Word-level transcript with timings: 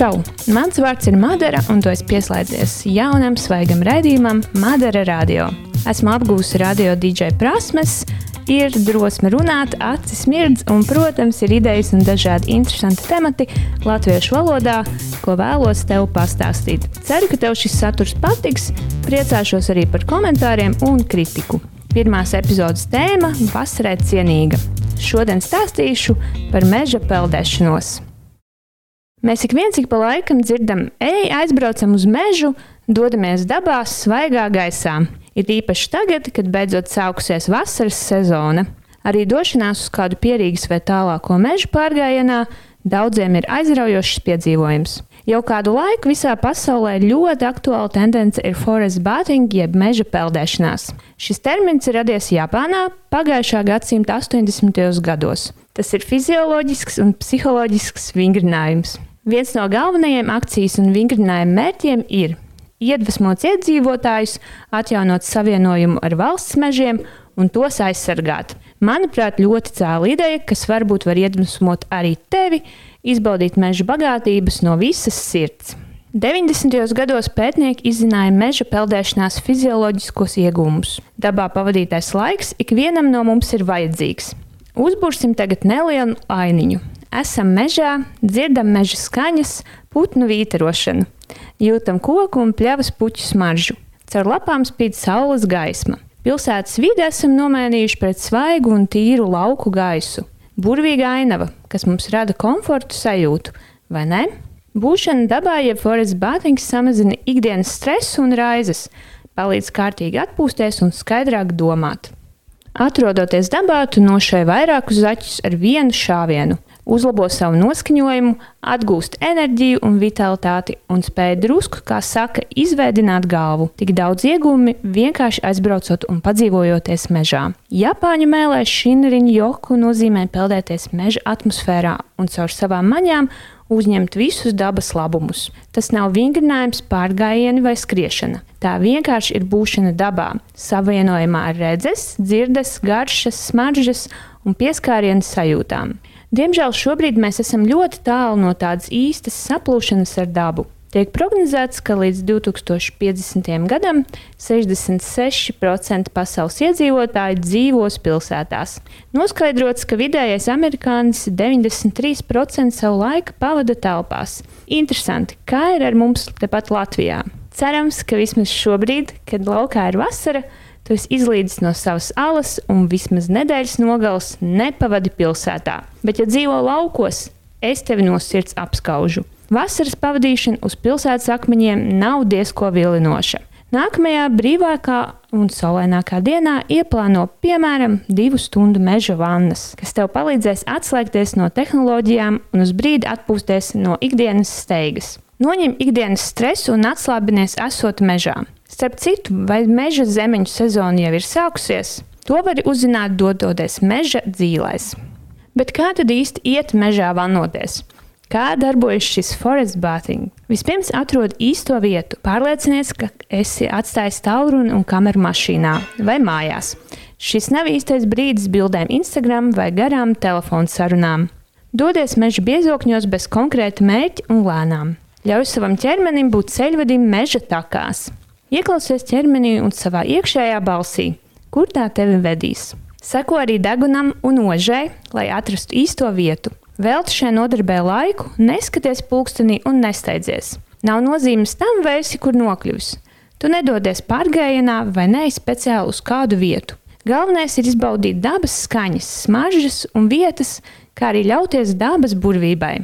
Čau! 0.00 0.16
Mans 0.48 0.78
vārds 0.80 1.10
ir 1.10 1.16
Madara, 1.20 1.58
un 1.68 1.82
tu 1.84 1.90
esi 1.90 2.06
pieslēdzies 2.08 2.86
jaunam, 2.88 3.34
svaigam 3.36 3.82
raidījumam 3.84 4.38
Madara 4.56 5.02
Radio. 5.04 5.50
Esmu 5.90 6.14
apgūusi 6.14 6.56
radio 6.62 6.94
DJ 6.96 7.34
prasmes, 7.36 7.98
ir 8.48 8.72
drosme 8.86 9.28
runāt, 9.34 9.76
acis 9.84 10.24
mirdz, 10.24 10.64
un, 10.72 10.86
protams, 10.88 11.42
ir 11.44 11.52
idejas 11.58 11.92
un 11.92 12.00
dažādi 12.08 12.54
interesanti 12.56 13.04
temati 13.10 13.50
latviešu 13.84 14.38
valodā, 14.38 14.80
ko 15.20 15.36
vēlos 15.36 15.84
tev 15.92 16.08
pastāstīt. 16.16 16.88
Ceru, 17.04 17.28
ka 17.28 17.42
tev 17.44 17.60
šis 17.60 17.76
saturs 17.84 18.16
patiks, 18.24 18.70
priecāšos 19.04 19.68
arī 19.76 19.84
par 19.84 20.08
komentāriem 20.08 20.80
un 20.88 21.04
kritiku. 21.04 21.60
Pirmās 21.92 22.32
epizodes 22.40 22.88
tēma- 22.88 23.36
vasarai 23.52 23.98
cienīga. 24.00 24.56
Šodien 24.96 25.44
stāstīšu 25.44 26.16
par 26.48 26.64
meža 26.64 27.04
peldēšanos. 27.04 27.98
Mēs 29.20 29.42
ik 29.44 29.52
viens 29.52 29.76
ik 29.76 29.90
pa 29.92 29.98
laikam 30.00 30.38
dzirdam, 30.40 30.86
ej, 30.96 31.26
aizbraucam 31.36 31.92
uz 31.92 32.06
mežu, 32.08 32.54
dodamies 32.88 33.44
dabā, 33.44 33.82
svaigā 33.84 34.46
gaisā. 34.48 35.02
Ir 35.36 35.50
īpaši 35.60 35.90
tagad, 35.92 36.30
kad 36.32 36.48
beidzot 36.48 36.88
sākusies 36.88 37.50
vasaras 37.52 37.98
sezona. 38.00 38.64
Arī 39.04 39.26
došanās 39.28 39.84
uz 39.84 39.92
kādu 39.92 40.16
pierīgas 40.20 40.64
vai 40.72 40.80
tālāko 40.80 41.36
mežu 41.40 41.68
pārgājienā 41.72 42.46
daudziem 42.88 43.36
ir 43.36 43.48
aizraujošs 43.48 44.22
piedzīvojums. 44.24 44.96
Jau 45.28 45.42
kādu 45.44 45.76
laiku 45.76 46.08
visā 46.10 46.32
pasaulē 46.40 46.96
ļoti 47.04 47.44
aktuāla 47.44 47.92
tendence 47.92 48.40
ir 48.40 48.56
forest 48.56 49.02
bathing, 49.04 49.52
jeb 49.52 49.76
meža 49.76 50.08
peldēšanās. 50.08 50.88
Šis 51.20 51.44
termins 51.44 51.92
ir 51.92 52.00
radies 52.00 52.32
Japānā 52.32 52.86
pagājušā 53.12 53.62
gadsimta 53.68 54.16
80. 54.16 54.80
gados. 55.04 55.50
Tas 55.76 55.92
ir 55.92 56.08
fizioloģisks 56.08 56.98
un 57.04 57.12
psiholoģisks 57.20 58.10
vingrinājums. 58.16 58.96
Viens 59.24 59.50
no 59.52 59.66
galvenajiem 59.68 60.30
akcijas 60.32 60.78
un 60.80 60.94
vingrinājuma 60.94 61.52
mērķiem 61.52 62.06
ir 62.08 62.38
iedvesmot 62.80 63.42
iedzīvotājus, 63.44 64.38
atjaunot 64.72 65.26
savienojumu 65.28 65.98
ar 66.00 66.14
valsts 66.16 66.56
mežiem 66.56 67.02
un 67.36 67.50
tos 67.52 67.82
aizsargāt. 67.84 68.54
Manuprāt, 68.80 69.36
ļoti 69.36 69.74
cēla 69.76 70.08
ideja, 70.14 70.38
kas 70.40 70.64
varbūt 70.70 71.04
var 71.04 71.20
iedvesmot 71.20 71.84
arī 71.92 72.14
tevi, 72.32 72.62
izbaudīt 73.04 73.58
meža 73.60 73.84
bagātības 73.90 74.62
no 74.64 74.78
visas 74.80 75.18
sirds. 75.20 75.74
90. 76.16 76.72
gados 76.96 77.28
pētnieki 77.36 77.84
izzināja 77.92 78.32
meža 78.32 78.64
peldēšanās 78.72 79.36
fizioloģiskos 79.44 80.38
iegūmus. 80.40 80.94
Dabā 81.20 81.50
pavadītais 81.52 82.08
laiks 82.16 82.54
ikvienam 82.56 83.12
no 83.12 83.20
mums 83.28 83.52
ir 83.52 83.68
vajadzīgs. 83.68 84.32
Uzbūrsim 84.80 85.36
tagad 85.36 85.68
nelielu 85.68 86.16
ainiņu 86.32 86.80
esam 87.10 87.52
mežā, 87.54 88.00
dzirdam 88.22 88.70
meža 88.74 88.98
skaņas, 88.98 89.60
putnu 89.90 90.28
vīterošanu, 90.30 91.06
jūtam 91.62 91.98
koku 92.02 92.42
un 92.42 92.54
pļavas 92.56 92.92
puķu 92.96 93.26
smaržu. 93.32 93.76
Caur 94.10 94.26
lapām 94.26 94.64
spīd 94.66 94.96
saules 94.98 95.46
gaisma. 95.46 96.00
Pilsētas 96.26 96.76
vidi 96.82 97.04
esam 97.06 97.36
nomainījuši 97.38 97.98
pret 98.00 98.20
svaigu 98.20 98.72
un 98.74 98.86
tīru 98.90 99.28
lauku 99.30 99.70
gaisu. 99.72 100.26
Burvīga 100.60 101.14
ainava, 101.20 101.48
kas 101.72 101.86
mums 101.88 102.10
rada 102.12 102.34
komfortu 102.36 102.96
sajūtu, 102.98 103.54
vai 103.88 104.04
ne? 104.10 104.24
Būšana 104.76 105.26
dabā, 105.30 105.56
jeb 105.64 105.80
forest 105.80 106.18
bathings, 106.20 106.66
samazina 106.66 107.16
ikdienas 107.26 107.72
stresu 107.78 108.20
un 108.26 108.34
raizes, 108.36 108.88
palīdz 109.38 109.70
kārtīgi 109.74 110.20
atpūsties 110.26 110.82
un 110.84 110.92
skaidrāk 110.94 111.54
domāt. 111.58 112.12
Atrodoties 112.74 113.48
dabā, 113.50 113.80
tu 113.90 114.02
nošai 114.04 114.44
vairākus 114.46 115.00
zaķus 115.02 115.40
ar 115.46 115.56
vienu 115.58 115.96
šāvienu 115.96 116.58
uzlabo 116.84 117.28
savu 117.32 117.58
noskaņojumu, 117.60 118.34
atgūst 118.60 119.18
enerģiju 119.24 119.80
un 119.86 119.98
vitalitāti 120.00 120.76
un 120.92 121.04
spēj 121.04 121.36
drusku, 121.44 121.82
kā 121.86 122.00
saka, 122.04 122.44
izveidināt 122.56 123.28
galvu. 123.30 123.70
Tik 123.80 123.94
daudz 123.96 124.26
iegūmi 124.28 124.76
vienkārši 124.82 125.44
aizbraucot 125.50 126.08
un 126.10 126.20
padzīvojoties 126.24 127.08
mežā. 127.14 127.46
Japāņu 127.70 128.28
mēlē 128.30 128.64
šinriņu 128.68 129.32
joku 129.36 129.78
nozīmē 129.80 130.26
peldēties 130.32 130.90
meža 130.92 131.24
atmosfērā 131.28 131.96
un 132.20 132.28
caur 132.30 132.52
savām 132.52 132.92
maņām 132.92 133.30
uzņemt 133.70 134.16
visus 134.18 134.54
dabas 134.56 134.90
labumus. 134.98 135.48
Tas 135.72 135.92
nav 135.94 136.12
vingrinājums, 136.16 136.82
pārgājieni 136.90 137.62
vai 137.64 137.76
skriešana. 137.78 138.42
Tā 138.60 138.74
vienkārši 138.82 139.38
ir 139.38 139.46
būšana 139.48 139.94
dabā, 139.96 140.32
savienojumā 140.58 141.46
ar 141.52 141.60
redzes, 141.60 142.14
dzirdes, 142.18 142.78
garšas, 142.84 143.38
smaržas 143.48 144.08
un 144.44 144.58
pieskārienu 144.58 145.24
sajūtām. 145.24 145.94
Diemžēl 146.30 146.70
šobrīd 146.70 147.16
mēs 147.18 147.40
esam 147.42 147.64
ļoti 147.66 148.04
tālu 148.06 148.36
no 148.38 148.52
tādas 148.54 148.86
īstas 148.94 149.34
saplūšanas 149.48 150.12
ar 150.22 150.28
dabu. 150.30 150.66
Tiek 150.94 151.10
prognozēts, 151.14 151.78
ka 151.86 151.96
līdz 151.98 152.22
2050. 152.26 153.50
gadam 153.70 154.04
66% 154.42 156.10
pasaules 156.14 156.56
iedzīvotāji 156.62 157.38
dzīvos 157.42 157.98
pilsētās. 158.02 158.76
Noskaidrots, 159.14 159.86
ka 159.86 159.98
vidējais 159.98 160.46
amerikānis 160.50 161.26
93% 161.30 162.74
savu 162.78 163.02
laiku 163.02 163.34
pavada 163.42 163.74
telpās. 163.74 164.40
Interesanti, 164.70 165.38
kā 165.50 165.76
ir 165.76 165.86
ar 165.86 165.98
mums 165.98 166.26
tepat 166.38 166.70
Latvijā. 166.74 167.24
Cerams, 167.54 168.02
ka 168.06 168.18
vismaz 168.18 168.50
šobrīd, 168.54 169.16
kad 169.26 169.46
laukā 169.50 169.90
ir 169.90 169.98
vasara, 169.98 170.46
tu 170.90 170.96
esi 170.98 171.06
izlīdis 171.14 171.60
no 171.62 171.70
savas 171.70 172.08
alas 172.18 172.56
un 172.66 172.88
vismaz 172.90 173.28
nedēļas 173.30 173.76
nogales 173.78 174.32
nepavadi 174.42 175.12
pilsētā. 175.14 175.84
Bet, 176.02 176.18
ja 176.18 176.26
dzīvo 176.26 176.56
laukos, 176.66 177.28
es 177.62 177.84
tevi 177.86 178.08
no 178.08 178.18
sirds 178.18 178.56
apskaužu. 178.58 179.22
Vasaras 179.54 179.94
pavadīšana 179.98 180.58
uz 180.66 180.74
pilsētas 180.74 181.30
akmeņiem 181.36 181.86
nav 182.00 182.26
diezko 182.30 182.72
vilinoša. 182.74 183.44
Nākamajā 183.70 184.26
brīvākā 184.34 184.98
un 185.38 185.46
saulainākā 185.54 186.18
dienā 186.26 186.56
ieplāno 186.66 187.28
piemēram 187.38 188.00
divu 188.10 188.38
stundu 188.42 188.82
meža 188.82 189.14
vannas, 189.18 189.68
kas 189.78 189.94
tev 189.94 190.10
palīdzēs 190.10 190.66
atslēgties 190.66 191.36
no 191.38 191.46
tehnoloģijām 191.54 192.40
un 192.50 192.64
uz 192.66 192.74
brīdi 192.74 193.06
atpūsties 193.06 193.76
no 193.78 193.94
ikdienas 194.02 194.50
steigas. 194.64 195.20
Noņem 195.38 195.78
ikdienas 195.78 196.32
stresu 196.32 196.74
un 196.74 196.82
atslābinies 196.90 197.54
esot 197.62 198.02
mežā. 198.02 198.40
Starp 198.80 198.96
citu, 198.96 199.34
vai 199.44 199.66
meža 199.68 200.06
zemeņu 200.08 200.48
sezona 200.48 201.02
jau 201.02 201.10
ir 201.12 201.20
sākusies? 201.20 201.88
To 202.24 202.38
var 202.40 202.62
uzzināt, 202.64 203.12
dodoties 203.20 203.74
meža 203.84 204.22
dzīvēs. 204.24 204.94
Bet 205.52 205.74
kā 205.76 205.90
tad 205.98 206.08
īsti 206.08 206.40
iet 206.48 206.72
mežā 206.72 207.10
vanoties? 207.12 207.82
Kā 208.32 208.54
darbojas 208.56 209.04
šis 209.04 209.34
forest 209.36 209.76
bathing? 209.82 210.30
Vispirms 210.48 210.88
atrod 210.96 211.34
īsto 211.36 211.76
vietu, 211.84 212.16
pārliecinies, 212.24 212.94
ka 212.96 213.10
esi 213.28 213.68
atstājis 213.68 214.22
tālruni 214.24 214.72
un 214.72 214.86
kameru 214.88 215.20
mašīnā 215.26 215.74
vai 216.08 216.16
mājās. 216.16 216.72
Šis 217.20 217.50
nav 217.52 217.68
īstais 217.68 218.06
brīdis 218.08 218.48
bildēm 218.48 218.88
Instagram 218.88 219.50
vai 219.58 219.68
garām 219.76 220.14
telefonu 220.16 220.72
sarunām. 220.72 221.28
Dodies 221.76 222.16
meža 222.16 222.40
biezokņos 222.48 223.10
bez 223.12 223.28
konkrēta 223.28 223.84
mērķa 223.84 224.30
un 224.32 224.40
lēnām. 224.48 224.96
Ļauj 225.28 225.50
savam 225.52 225.76
ķermenim 225.76 226.32
būt 226.32 226.56
ceļvadim 226.56 227.04
meža 227.12 227.44
takās. 227.44 228.08
Ieklausies 228.50 229.04
ķermenī 229.06 229.60
un 229.62 229.70
savā 229.70 230.00
iekšējā 230.10 230.56
balsī, 230.66 231.12
kur 231.54 231.68
tā 231.70 231.84
tevi 231.94 232.16
vedīs. 232.18 232.72
Seko 232.98 233.38
arī 233.38 233.60
degunam 233.62 234.10
un 234.26 234.40
ožai, 234.42 234.90
lai 235.14 235.28
atrastu 235.30 235.76
īsto 235.78 236.10
vietu. 236.10 236.50
Velti 236.80 237.14
šai 237.14 237.30
nodarbē 237.36 237.78
laiku, 237.86 238.32
neskaties 238.42 239.04
pulkstenī 239.06 239.60
un 239.68 239.78
nesteidzies. 239.84 240.56
Nav 240.82 240.98
nozīmes 241.04 241.54
tam, 241.60 241.84
vai 241.84 242.00
esi 242.00 242.18
kur 242.18 242.34
nokļuvis. 242.34 242.90
Tu 243.38 243.48
nedodies 243.52 244.02
pārgājienā 244.10 244.82
vai 244.96 245.06
neej 245.12 245.36
speciāli 245.38 245.94
uz 245.94 246.02
kādu 246.02 246.40
vietu. 246.40 246.74
Galvenais 247.06 247.54
ir 247.56 247.70
izbaudīt 247.70 248.18
dabas 248.20 248.56
skaņas, 248.66 249.06
smaržas 249.28 249.84
un 249.94 250.10
vietas, 250.10 250.58
kā 250.98 251.12
arī 251.12 251.22
ļauties 251.30 251.76
dabas 251.78 252.18
burvībai. 252.18 252.80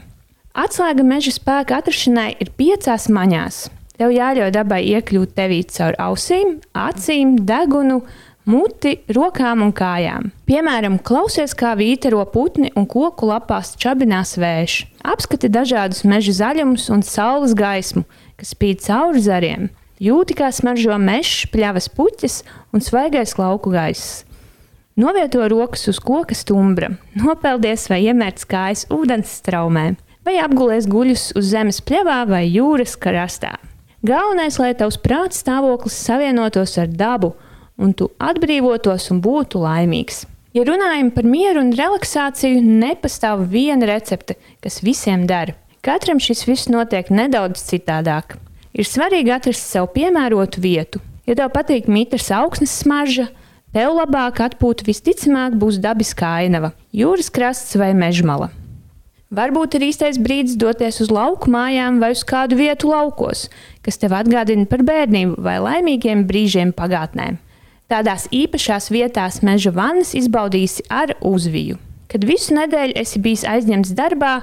Atslēga 0.56 1.04
meža 1.04 1.34
spēka 1.34 1.82
atrašanai 1.82 2.36
ir 2.40 2.54
piecās 2.56 3.10
maņās. 3.12 3.66
Tev 3.96 4.12
jāļauj 4.12 4.52
dabai 4.52 4.82
iekļūt 4.90 5.30
tevī 5.38 5.62
caur 5.72 5.96
ausīm, 6.04 6.58
acīm, 6.76 7.38
degunu, 7.48 8.02
muti, 8.44 8.98
rokām 9.08 9.62
un 9.64 9.72
kājām. 9.76 10.28
Piemēram, 10.48 10.98
klausies, 11.00 11.54
kā 11.56 11.72
vītero 11.78 12.20
putni 12.28 12.68
un 12.76 12.84
koku 12.84 13.30
lapās 13.30 13.72
čabinās 13.80 14.36
vējš. 14.36 14.76
Apskati 15.00 15.48
dažādus 15.48 16.04
meža 16.04 16.36
zaļumus 16.42 16.90
un 16.92 17.04
saules 17.06 17.56
gaismu, 17.56 18.04
kas 18.36 18.52
spīd 18.52 18.84
cauri 18.84 19.22
zariem. 19.24 19.68
Jūti, 19.96 20.36
kā 20.36 20.50
smaržo 20.52 20.98
mežs, 21.00 21.46
pļavas 21.48 21.88
puķis 21.96 22.42
un 22.76 22.84
svaigais 22.84 23.32
lauku 23.40 23.72
gaiss. 23.72 24.26
Novieto 24.96 25.44
rokas 25.48 25.88
uz 25.88 26.00
koka 26.00 26.36
stumbra, 26.36 26.94
nopeldies 27.16 27.88
vai 27.88 28.02
iemērts 28.04 28.44
kājas 28.48 28.84
ūdens 28.92 29.38
straumē, 29.40 29.94
vai 30.24 30.36
apgulies 30.40 30.88
guļus 30.88 31.30
uz 31.36 31.48
zemes 31.52 31.80
pļavā 31.84 32.22
vai 32.28 32.44
jūras 32.48 32.96
krastā. 33.00 33.54
Galvenais, 34.06 34.54
lai 34.60 34.70
tavs 34.78 34.98
prāta 35.02 35.34
stāvoklis 35.34 35.96
savienotos 35.98 36.76
ar 36.78 36.86
dabu, 36.86 37.32
un 37.74 37.94
tu 37.96 38.06
atbrīvotos 38.22 39.08
un 39.10 39.18
būtu 39.24 39.58
laimīgs. 39.64 40.20
Ja 40.54 40.62
runājam 40.68 41.08
par 41.10 41.26
mieru 41.26 41.64
un 41.64 41.72
relaksāciju, 41.74 42.60
nepastāv 42.84 43.42
viena 43.50 43.88
recepte, 43.90 44.36
kas 44.62 44.78
visiem 44.86 45.24
der. 45.26 45.56
Katram 45.82 46.20
šis 46.22 46.44
viss 46.46 46.70
notiek 46.70 47.10
nedaudz 47.10 47.64
citādāk. 47.66 48.36
Ir 48.76 48.86
svarīgi 48.86 49.32
atrast 49.34 49.66
sev 49.72 49.88
piemērotu 49.96 50.62
vietu. 50.62 51.02
Ja 51.26 51.34
tev 51.40 51.50
patīk 51.56 51.88
mitras 51.90 52.28
augsnes 52.30 52.76
smarža, 52.84 53.26
tev 53.74 53.96
labāk 53.96 54.38
atpūta 54.44 54.86
visticamāk 54.86 55.58
būs 55.58 55.80
dabiskā 55.82 56.36
ainava, 56.44 56.76
jūras 56.94 57.32
krasts 57.32 57.74
vai 57.80 57.90
mežmala. 57.96 58.52
Varbūt 59.34 59.74
ir 59.74 59.88
īstais 59.88 60.20
brīdis 60.22 60.54
doties 60.54 61.00
uz 61.02 61.08
lauku 61.10 61.50
mājām 61.50 61.96
vai 61.98 62.12
uz 62.14 62.22
kādu 62.22 62.54
vietu 62.60 62.92
laukos, 62.92 63.48
kas 63.82 63.98
tev 63.98 64.14
atgādina 64.14 64.68
par 64.70 64.84
bērnību 64.86 65.42
vai 65.42 65.56
laimīgiem 65.64 66.22
brīžiem 66.28 66.70
pagātnē. 66.76 67.32
Tādās 67.90 68.28
īpašās 68.30 68.86
vietās 68.94 69.40
meža 69.42 69.72
vannas 69.74 70.14
izbaudīsi 70.14 70.86
ar 70.86 71.16
uzviju. 71.26 71.74
Kad 72.06 72.22
visu 72.22 72.54
nedēļu 72.54 72.94
esi 73.02 73.18
bijis 73.22 73.42
aizņemts 73.50 73.96
darbā, 73.98 74.36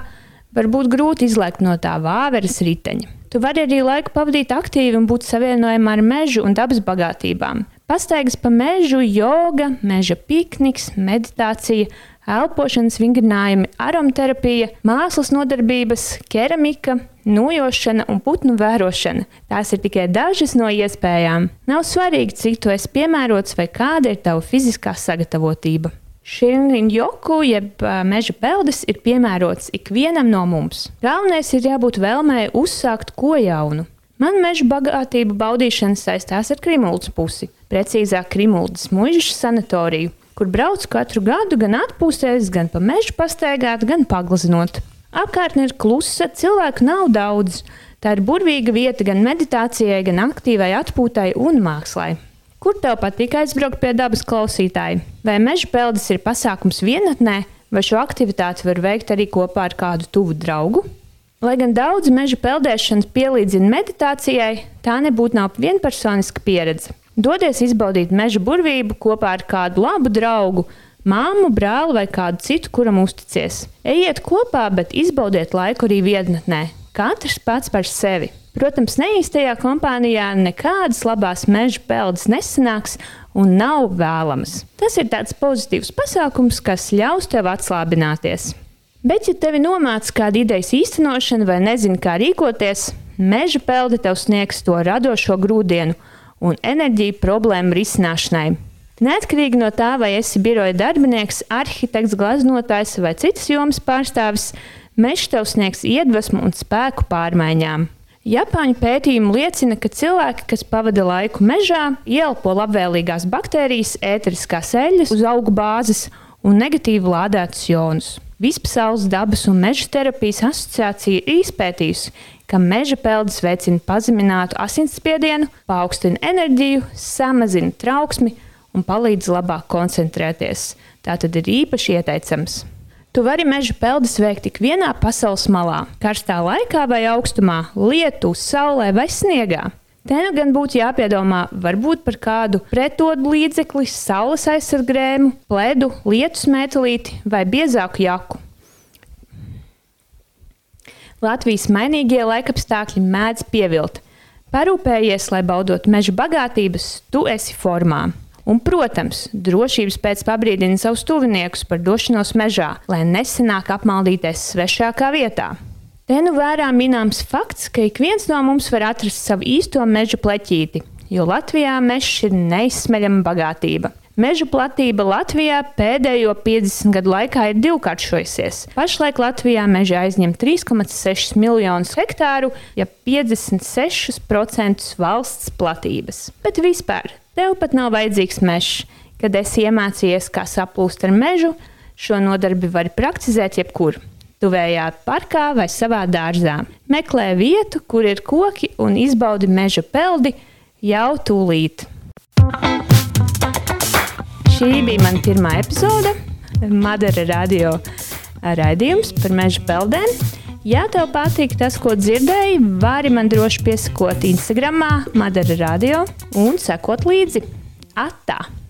var 0.52 0.68
būt 0.68 0.92
grūti 0.92 1.32
izlēkt 1.32 1.64
no 1.64 1.78
tā 1.80 1.96
vāveres 2.04 2.60
riteņa. 2.60 3.08
Tu 3.32 3.40
vari 3.42 3.64
arī 3.64 3.80
laiku 3.82 4.12
pavadīt 4.14 4.52
aktīvi 4.54 5.00
un 5.00 5.08
būt 5.10 5.24
savienojumā 5.26 5.96
ar 5.96 6.04
mežu 6.06 6.44
un 6.46 6.54
dabas 6.54 6.84
bagātībām. 6.86 7.64
Pastaigas 7.90 8.36
pa 8.40 8.52
mežu, 8.54 9.00
joga, 9.02 9.72
meža 9.82 10.16
pikniks, 10.16 10.92
meditācija, 10.96 11.90
elpošanas 12.30 13.00
vingrinājumi, 13.02 13.70
aromaterapija, 13.82 14.70
mākslas 14.88 15.32
nodarbības, 15.34 16.06
keramika, 16.32 16.98
nojošana 17.26 18.06
un 18.12 18.22
putnu 18.24 18.56
vērošana. 18.60 19.26
Tās 19.52 19.74
ir 19.76 19.82
tikai 19.84 20.08
dažas 20.12 20.56
no 20.60 20.70
iespējām. 20.72 21.50
Nav 21.70 21.84
svarīgi, 21.88 22.38
cik 22.40 22.62
tu 22.64 22.74
esi 22.74 22.92
piemērots 22.94 23.58
vai 23.60 23.68
kāda 23.72 24.14
ir 24.14 24.22
tava 24.24 24.44
fiziskā 24.44 24.96
sagatavotība. 24.98 25.94
Šinjoku, 26.24 27.42
jeb 27.44 27.84
meža 28.08 28.32
peldes, 28.40 28.86
ir 28.88 29.02
piemērots 29.04 29.74
ikvienam 29.76 30.30
no 30.32 30.46
mums. 30.48 30.88
Galvenais 31.04 31.50
ir 31.52 31.68
jābūt 31.68 32.00
vēlmei 32.00 32.48
uzsākt 32.56 33.12
ko 33.20 33.36
jaunu. 33.36 33.84
Man 34.24 34.38
meža 34.40 34.64
bagātība 34.70 35.36
baudīšana 35.36 36.00
saistās 36.00 36.54
ar 36.54 36.62
Krimuldas 36.64 37.12
pusi, 37.12 37.50
precīzāk 37.68 38.30
Krimuldas 38.32 38.88
mužas 38.96 39.34
sanatoriju, 39.36 40.14
kur 40.38 40.50
braucu 40.50 40.90
katru 40.90 41.22
gadu 41.26 41.58
gan 41.62 41.78
atpūsties, 41.78 42.50
gan 42.54 42.70
pa 42.72 42.82
mežu 42.82 43.16
pastaigāt, 43.18 43.86
gan 43.88 44.06
paglazinot. 44.10 44.82
Apkārtne 45.14 45.68
ir 45.68 45.76
klusa, 45.78 46.28
cilvēku 46.28 46.86
nav 46.88 47.12
daudz. 47.14 47.62
Tā 48.02 48.18
ir 48.18 48.24
burvīga 48.26 48.74
vieta 48.76 49.06
gan 49.08 49.22
meditācijai, 49.24 50.02
gan 50.04 50.20
aktīvai 50.26 50.74
atpūtai 50.82 51.34
un 51.40 51.62
mākslai. 51.64 52.16
Kur 52.64 52.76
tev 52.82 52.98
patīk 53.00 53.36
aizbraukt 53.38 53.80
pie 53.82 53.94
dabas 53.96 54.24
klausītāji? 54.28 55.02
Vai 55.24 55.38
meža 55.44 55.70
peldas 55.72 56.10
ir 56.12 56.22
pasākums 56.24 56.82
vienatnē, 56.84 57.44
vai 57.72 57.84
šo 57.86 58.00
aktivitāti 58.02 58.66
var 58.68 58.82
veikt 58.84 59.14
arī 59.14 59.30
kopā 59.32 59.70
ar 59.70 59.78
kādu 59.80 60.10
tuvu 60.12 60.36
draugu? 60.40 60.84
Lai 61.44 61.58
gan 61.60 61.76
daudz 61.76 62.08
meža 62.08 62.40
peldēšanas 62.40 63.10
pielīdzina 63.12 63.68
meditācijai, 63.68 64.64
tā 64.84 64.98
nebūtu 65.04 65.36
nav 65.36 65.60
vienpersoniska 65.60 66.44
pieredze. 66.46 66.96
Dodies 67.14 67.60
izbaudīt 67.62 68.10
meža 68.10 68.40
burvību 68.42 68.96
kopā 68.98 69.36
ar 69.38 69.44
kādu 69.46 69.84
labu 69.84 70.10
draugu, 70.10 70.64
māmu, 71.06 71.52
brāli 71.54 71.94
vai 72.00 72.06
kādu 72.10 72.42
citu, 72.42 72.72
kuram 72.74 73.04
uzticies. 73.04 73.68
Ejiet 73.86 74.24
kopā, 74.26 74.66
bet 74.74 74.96
izbaudiet 74.98 75.54
laiku 75.54 75.86
arī 75.86 76.00
vietnē. 76.02 76.64
Katrs 76.98 77.38
pats 77.38 77.70
par 77.70 77.86
sevi. 77.86 78.32
Protams, 78.54 78.98
neīstajā 79.02 79.54
kompānijā 79.62 80.32
nekādas 80.38 81.04
labās 81.06 81.46
meža 81.50 81.82
peldas 81.86 82.26
nesanāks 82.30 82.98
un 83.38 83.56
nav 83.58 83.92
vēlamas. 83.98 84.64
Tas 84.78 84.98
ir 85.02 85.10
tāds 85.10 85.34
pozitīvs 85.38 85.94
pasākums, 85.94 86.62
kas 86.66 86.92
ļaus 86.94 87.30
tev 87.30 87.50
atslābināties. 87.50 88.52
Bet, 89.06 89.28
ja 89.30 89.36
tevi 89.38 89.62
nomāca 89.62 90.14
kāda 90.22 90.42
idejas 90.42 90.72
īstenošana 90.74 91.46
vai 91.50 91.60
nezini, 91.62 91.98
kā 92.02 92.16
rīkoties, 92.22 92.92
meža 93.18 93.62
pelde 93.62 94.02
tev 94.02 94.18
sniegs 94.18 94.62
to 94.66 94.78
radošo 94.86 95.38
grūdienu 95.42 95.98
un 96.44 96.60
enerģiju 96.60 97.18
problēmu 97.24 97.76
risināšanai. 97.78 98.52
Neatkarīgi 99.04 99.58
no 99.58 99.72
tā, 99.74 99.96
vai 100.00 100.14
esi 100.20 100.40
biroja 100.44 100.76
darbinieks, 100.78 101.42
arhitekts, 101.52 102.14
glaznotājs 102.20 103.00
vai 103.04 103.16
citas 103.20 103.50
jomas 103.50 103.82
pārstāvis, 103.84 104.52
mežs 104.96 105.32
tev 105.32 105.48
sniegs 105.50 105.82
iedvesmu 105.88 106.44
un 106.46 106.54
spēku 106.56 107.08
pārmaiņām. 107.10 107.88
Japāņu 108.24 108.78
pētījumi 108.80 109.34
liecina, 109.36 109.76
ka 109.76 109.90
cilvēki, 109.92 110.46
kas 110.54 110.62
pavada 110.64 111.04
laiku 111.04 111.44
mežā, 111.44 111.98
ielpo 112.08 112.54
labvēlīgās 112.56 113.26
baktērijas, 113.28 113.98
ēteriskās 114.00 114.72
eļļas 114.80 115.12
uz 115.18 115.24
augu 115.28 115.52
bāzes 115.52 116.06
un 116.46 116.56
negatīvi 116.62 117.12
lādētus 117.12 117.66
jonus. 117.68 118.14
Vispasaules 118.44 119.10
dabas 119.12 119.44
un 119.52 119.60
meža 119.64 119.90
terapijas 119.92 120.40
asociācija 120.48 121.20
ir 121.20 121.44
izpētījusi, 121.44 122.14
ka 122.50 122.60
meža 122.62 122.98
peldas 123.00 123.40
veicina 123.44 123.82
pazeminātu 123.84 124.58
asinsspiedienu, 124.62 125.50
paaugstina 125.70 126.22
enerģiju, 126.22 126.84
samazina 126.98 127.74
trauksmi 127.80 128.36
un 128.74 128.86
palīdz 128.86 129.30
labāk 129.34 129.68
koncentrēties. 129.72 130.74
Tā 131.04 131.18
tad 131.20 131.36
ir 131.40 131.50
īpaši 131.62 131.98
ieteicams. 132.00 132.64
Tu 133.14 133.22
vari 133.22 133.46
meža 133.46 133.76
peldas 133.78 134.16
veikt 134.18 134.48
tik 134.48 134.58
vienā 134.64 134.90
pasaules 134.98 135.46
malā, 135.54 135.84
karstā 136.02 136.40
laikā 136.42 136.88
vai 136.90 137.04
augstumā, 137.12 137.60
lietu, 137.78 138.32
saulē 138.34 138.90
vai 138.96 139.06
sniegā. 139.06 139.68
Te 140.04 140.18
nu 140.20 140.34
gan 140.36 140.50
būtu 140.52 140.82
jāpiedomā 140.82 141.46
varbūt 141.64 142.02
par 142.04 142.18
kādu 142.26 142.60
pretodu 142.74 143.36
līdzekli, 143.36 143.86
saules 143.88 144.50
aizsargrēmu, 144.52 145.32
pledu, 145.48 145.94
lietus 146.04 146.50
metālīti 146.52 147.22
vai 147.24 147.46
biezāku 147.48 148.04
jaku. 148.04 148.43
Latvijas 151.24 151.70
mainīgie 151.72 152.24
laikapstākļi 152.28 153.02
mēdz 153.04 153.46
pievilt. 153.54 154.02
Parūpējies, 154.54 155.30
lai 155.34 155.42
baudot 155.48 155.88
meža 155.90 156.14
bagātības, 156.14 156.88
tu 157.14 157.24
esi 157.32 157.56
formā. 157.58 158.10
Un, 158.44 158.60
protams, 158.60 159.30
drošības 159.32 159.98
pēc 160.04 160.26
pabrīdina 160.28 160.76
savus 160.82 161.06
tuviniekus 161.08 161.64
par 161.70 161.80
došanos 161.80 162.34
mežā, 162.36 162.74
lai 162.92 163.02
nesenāk 163.08 163.72
apmaldīties 163.72 164.50
svešākā 164.52 165.14
vietā. 165.16 165.54
Te 166.04 166.20
nu 166.20 166.36
vērā 166.36 166.68
minams 166.76 167.24
fakts, 167.24 167.70
ka 167.72 167.88
ik 167.88 168.04
viens 168.04 168.28
no 168.28 168.42
mums 168.44 168.68
var 168.74 168.90
atrast 168.92 169.24
savu 169.24 169.48
īsto 169.48 169.86
meža 169.88 170.20
pleķīti, 170.20 170.84
jo 171.16 171.24
Latvijā 171.30 171.80
mežs 171.80 172.26
ir 172.28 172.36
neizsmeļama 172.36 173.24
bagātība. 173.24 173.94
Meža 174.14 174.46
platība 174.46 175.02
Latvijā 175.08 175.64
pēdējo 175.74 176.36
50 176.46 176.94
gadu 176.94 177.10
laikā 177.10 177.48
ir 177.50 177.58
divkāršojusies. 177.64 178.68
Pašlaik 178.76 179.18
Latvijā 179.18 179.64
meža 179.66 180.04
aizņem 180.06 180.36
3,6 180.38 181.34
miljonus 181.42 181.96
hektāru, 181.98 182.52
ja 182.78 182.86
56% 182.86 184.94
valsts 185.02 185.50
platības. 185.58 186.28
Bet 186.46 186.62
vispār, 186.62 187.10
tev 187.34 187.58
pat 187.58 187.74
nav 187.74 187.90
vajadzīgs 187.96 188.38
mežs. 188.46 188.84
Kad 189.18 189.34
esi 189.40 189.66
iemācījies, 189.66 190.30
kā 190.36 190.44
saplūst 190.46 191.08
ar 191.08 191.14
mežu, 191.16 191.56
šo 191.98 192.20
nodarbi 192.22 192.70
var 192.70 192.92
praktizēt 192.94 193.58
jebkur. 193.64 193.98
Tuvējā 194.44 194.92
parkā 195.08 195.56
vai 195.58 195.66
savā 195.72 196.04
dārzā. 196.06 196.60
Meklē 196.92 197.32
vietu, 197.40 197.82
kur 197.82 198.06
ir 198.06 198.22
koki 198.22 198.76
un 198.78 199.00
izbaudi 199.00 199.50
meža 199.50 199.82
peldi 199.82 200.36
jau 200.84 201.16
tūlīt. 201.18 201.88
Šī 204.54 204.84
bija 204.86 205.02
mana 205.02 205.18
pirmā 205.26 205.56
epizode. 205.58 206.12
Madara 206.70 207.24
radio 207.26 207.72
raidījums 208.46 209.10
par 209.18 209.34
meža 209.34 209.64
peldēm. 209.66 210.14
Ja 210.68 210.86
tev 210.94 211.10
patīk 211.16 211.58
tas, 211.60 211.80
ko 211.82 211.96
dzirdēji, 211.98 212.62
vari 212.84 213.10
man 213.12 213.32
droši 213.34 213.66
piesakot 213.66 214.24
Instagram, 214.30 214.84
Madara 215.18 215.58
radio 215.66 216.04
un 216.38 216.62
sekot 216.62 217.08
līdzi. 217.10 217.42
Atā! 217.98 218.63